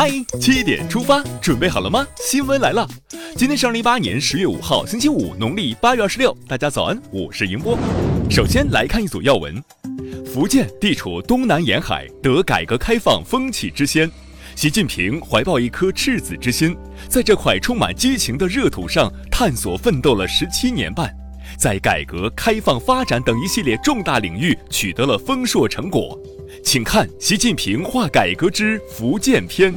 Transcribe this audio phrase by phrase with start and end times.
[0.00, 0.08] 嗨，
[0.40, 2.06] 七点出发，准备好了吗？
[2.18, 2.88] 新闻来了，
[3.34, 6.32] 今天是二零一八年十月五号，星期五，农历八月二十六。
[6.46, 7.76] 大家早安，我是迎波。
[8.30, 9.60] 首先来看一组要闻：
[10.24, 14.08] 福建地处东南沿海，得改革开放风气之先。
[14.54, 16.76] 习近平怀抱一颗赤子之心，
[17.08, 21.12] 在这块充满激情的热土上探索奋斗了十七年半，
[21.58, 26.16] 在改革开放、发展等一系列重大领域取得了丰硕成果。
[26.62, 29.72] 请看习近平话改革之福建篇。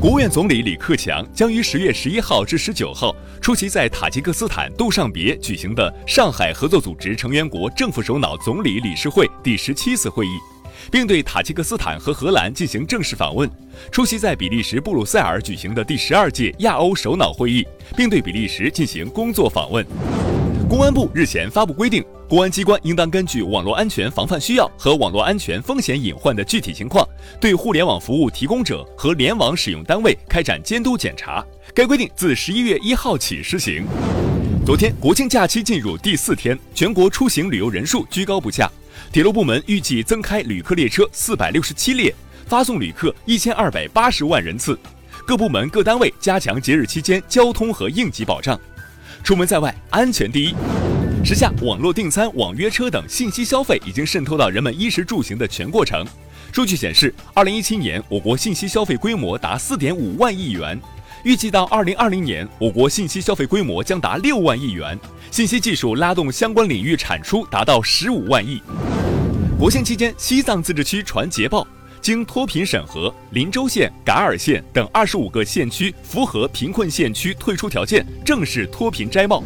[0.00, 10.30] 国务院总理李克强将于十月十一号至十九号出席在塔吉克斯坦杜尚别举行的上海合作组织成员国政府首脑总理理事会第十七次会议。
[10.90, 13.50] 并对塔吉克斯坦和荷兰进行正式访问，
[13.90, 19.84] 出席在比利时布鲁塞尔举行的第十二届亚欧首脑会议，并对比利时进行工作访问。
[20.68, 27.08] 公安部日前发布规定，公安机关应当根据网络安全防范需要和网络安全风险隐患的具体情况，
[27.40, 31.42] 对互联网服务提供者和联网使用单位开展监督检查。
[31.74, 33.86] 该规定自十一月一号起施行。
[34.66, 38.70] 昨天国庆假期进入第四天，全国出行旅游人数居高不下。
[39.10, 42.14] 铁路部门预计增开旅客列车四百六十七列，
[42.46, 44.78] 发送旅客一千二百八十万人次。
[45.26, 48.58] 各部门各单位加强节日期间交通和应急保障。
[49.22, 50.54] 出门在外，安全第一。
[51.24, 56.06] 时下网络订餐、网约车等信息消费已经渗透到人们衣食住行的全过程。
[56.52, 60.80] 数据显示，二零一七年我国信息消费规模达四点五万亿元，
[61.24, 64.98] 预计到二零二零年，我国信息消费规模将达六万亿元，
[65.30, 68.62] 信息技术拉动相关领域产出达到十五万亿。
[69.58, 71.66] 国庆期间，西藏自治区传捷报，
[72.00, 79.42] 经脱贫审核，林州县、噶尔县等二十五个县区符合贫困县区退出条件，正式脱贫摘帽。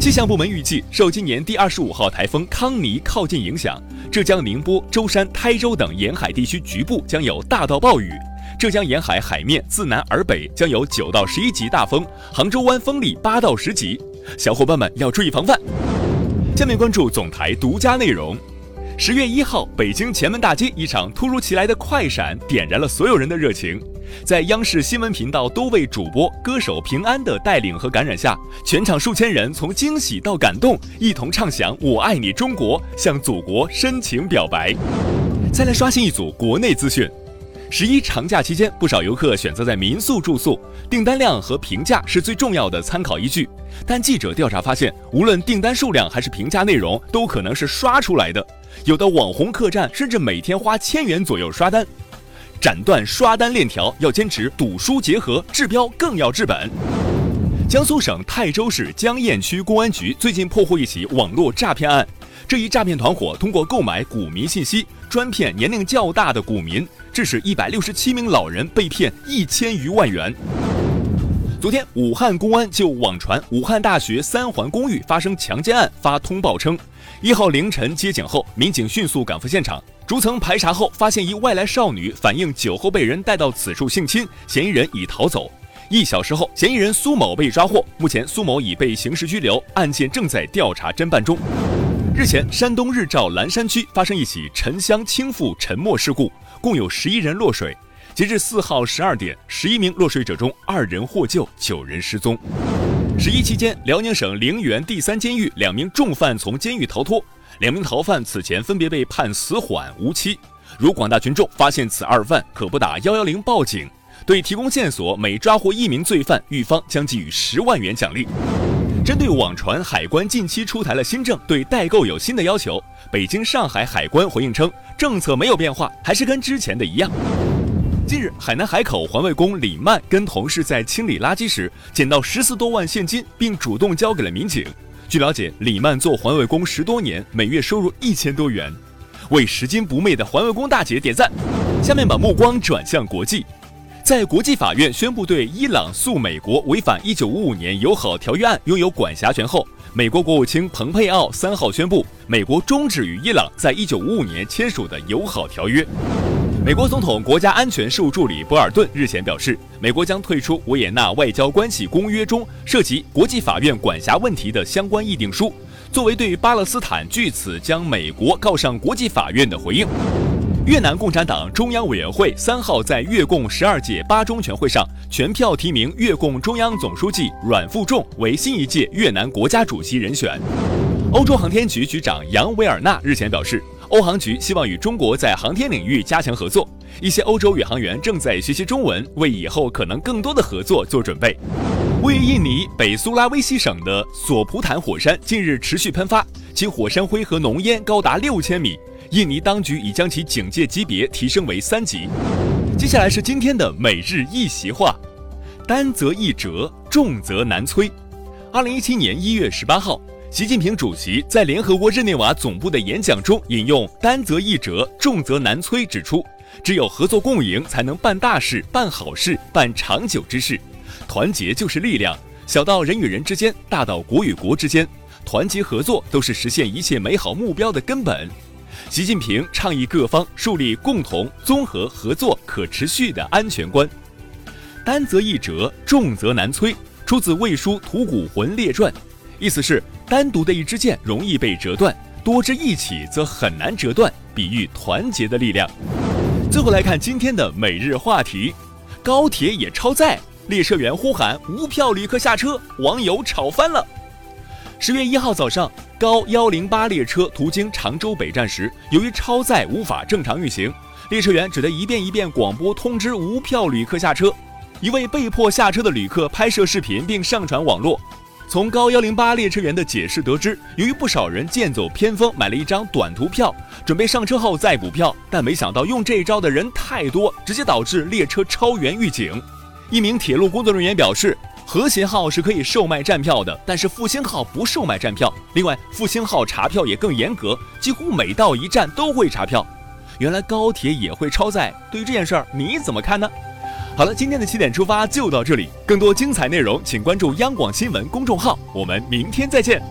[0.00, 8.12] 气象部门预计，受今年第二十五号台风康尼靠近影响，浙江宁波、舟山、台州等沿海地区局部将有大到暴雨，
[8.58, 14.00] 浙江沿海海面自南而北将有九到十一级大风，杭州湾风力八到十级，
[14.38, 15.60] 小伙伴们要注意防范。
[16.56, 18.36] 下面关注总台独家内容。
[19.00, 23.80] 十月一号，北京前门大街，一场突如其来的快闪点燃了所有人的热情。
[24.24, 28.36] 在央视新闻频道多位主播、歌手平安的带领和感染下，
[28.66, 34.74] 全场数千人从惊喜到感动，一同唱响《我爱你中国》，向祖国深情表白。
[35.52, 37.08] 再来刷新一组国内资讯。
[37.70, 40.58] 十一长假期间，不少游客选择在民宿住宿，
[40.88, 43.46] 订单量和评价是最重要的参考依据。
[43.86, 48.44] 但记者调查发现，无论订单数量还是评价内容，都可能是刷出来的。
[48.86, 51.86] 有的网红客栈甚至每天花千元左右刷单。
[52.58, 56.70] 斩断刷单链条，要坚持赌输结合，治标更要治本。
[57.68, 62.06] 江苏省泰州市江堰区公安局最近破获一起网络诈骗案，
[62.48, 66.88] 这一诈骗团伙通过购买股民信息，专骗年龄较大的股民。
[67.12, 70.34] 致使一百六十七名老人被骗一千余万元。
[71.60, 76.78] 昨天，武汉公安就网传武汉大学三环公寓发生强奸案发通报称，
[77.20, 85.50] 一号凌晨接警后，民警迅速赶赴现场，逐层排查后，发现一外来少女反映酒后被人带到此处性侵，嫌疑人已逃走。
[85.90, 91.36] 一小时后，嫌疑人苏某被抓获，目前苏某已被刑事拘留，案件正在调查侦办中。
[92.18, 96.32] 日前，山东日照岚山区发生一起沉箱倾覆沉没事故。
[96.60, 97.76] 共有十一人落水。
[98.12, 102.36] 截至四号十二点，十一名落水者中，二人获救，九人失踪。
[103.20, 107.24] 十一期间，辽宁省陵园第三监狱两名重犯从监狱逃脱，
[107.60, 110.36] 两名逃犯此前分别被判死缓、无期。
[110.76, 113.88] 如广大群众发现此二犯，可拨打幺幺零报警。
[114.26, 118.26] 对提供线索，每抓获一名罪犯，狱方将给予十万元奖励。
[119.08, 122.78] 针对网传海关近期出台了新政，对代购有新的要求，
[123.10, 127.10] 北京、上海海关回应称，政策没有变化，还是跟之前的一样。
[128.06, 134.66] 近日，海南海口环卫工李曼跟同事在清理垃圾时，捡到十四多万现金，并主动交给了民警。
[135.08, 138.70] 据了解，李曼做环卫工十多年，每月收入一千多元，
[139.30, 141.32] 为拾金不昧的环卫工大姐点赞。
[141.82, 143.46] 下面把目光转向国际。
[144.08, 155.86] 在国际法院宣布对伊朗诉美国违反1955年友好条约案拥有管辖权后，美国国务卿蓬佩奥三号宣布，美国终止与伊朗在一九五五年签署的友好条约。
[156.64, 165.52] 美国总统国家安全事务助理博尔顿日前表示，美国将退出维也纳外交关系公约中涉及国际法院管辖问题的相关议定书，
[165.92, 169.86] 作为对巴勒斯坦据此将美国告上国际法院的回应。
[170.68, 180.38] 越南共产党中央委员会三号在越共十二届八中全会上全票提名越共中央总书记阮富仲为新一届越南国家主席人选。
[181.10, 186.68] 欧洲航天局局长杨维尔纳日前表示，欧航局希望与中国在航天领域加强合作。
[187.00, 191.34] 一些欧洲宇航员正在学习中文，为以后可能更多的合作做准备。
[192.02, 196.22] 位于印尼北苏拉威西省的索普坦火山近日持续喷发，
[196.52, 198.78] 其火山灰和浓烟高达六千米。
[199.10, 202.08] 印尼当局已将其警戒级别提升为三级。
[202.76, 204.94] 接下来是今天的每日一席话：
[205.66, 207.90] 担则易折，重则难摧。
[208.52, 209.98] 二零一七年一月十八号，
[210.30, 216.22] 习近平主席在联合国日内瓦总部的演讲中引用“担则易折，重则难摧”，指出，
[216.62, 220.60] 只有合作共赢，才能办大事、办好事、办长久之事。
[221.06, 222.14] 团结就是力量，
[222.46, 224.86] 小到人与人之间，大到国与国之间，
[225.24, 228.28] 团结合作都是实现一切美好目标的根本。
[228.90, 233.88] 习近平倡议各方树立共同、综合、合作、可持续的安全观。
[234.84, 238.90] 担则易折，重则难摧，出自《魏书·吐谷浑列传》，
[239.38, 241.94] 意思是单独的一支箭容易被折断，
[242.24, 245.68] 多支一起则很难折断，比喻团结的力量。
[246.50, 248.54] 最后来看今天的每日话题：
[249.02, 250.18] 高铁也超载。
[250.48, 253.86] 列车员呼喊无票旅客下车，网友吵翻了。
[254.80, 260.72] 十月一号早上，高幺零八列车途经常州北站时，由于超载无法正常运行，
[261.10, 264.32] 列车员只得一遍一遍广播通知无票旅客下车。
[264.80, 268.00] 一位被迫下车的旅客拍摄视频并上传网络。
[268.48, 273.52] 从高幺零八列车员的解释得知，由于不少人剑走偏锋买了一张短途票，
[273.84, 279.42] 准备上车后再补票，但没想到用这一招的人太多，直接导致列车超员预警。
[279.90, 281.36] 一名铁路工作人员表示，
[281.70, 285.30] 和谐号是可以售卖站票的，但是复兴号不售卖站票。
[285.52, 289.66] 另外，复兴号查票也更严格，几乎每到一站都会查票。
[290.18, 293.28] 原来高铁也会超载，对于这件事儿你怎么看呢？
[293.98, 299.82] 好了，今天的起点出发就到这里，更多精彩内容请关注央广新闻公众号，我们明天再见。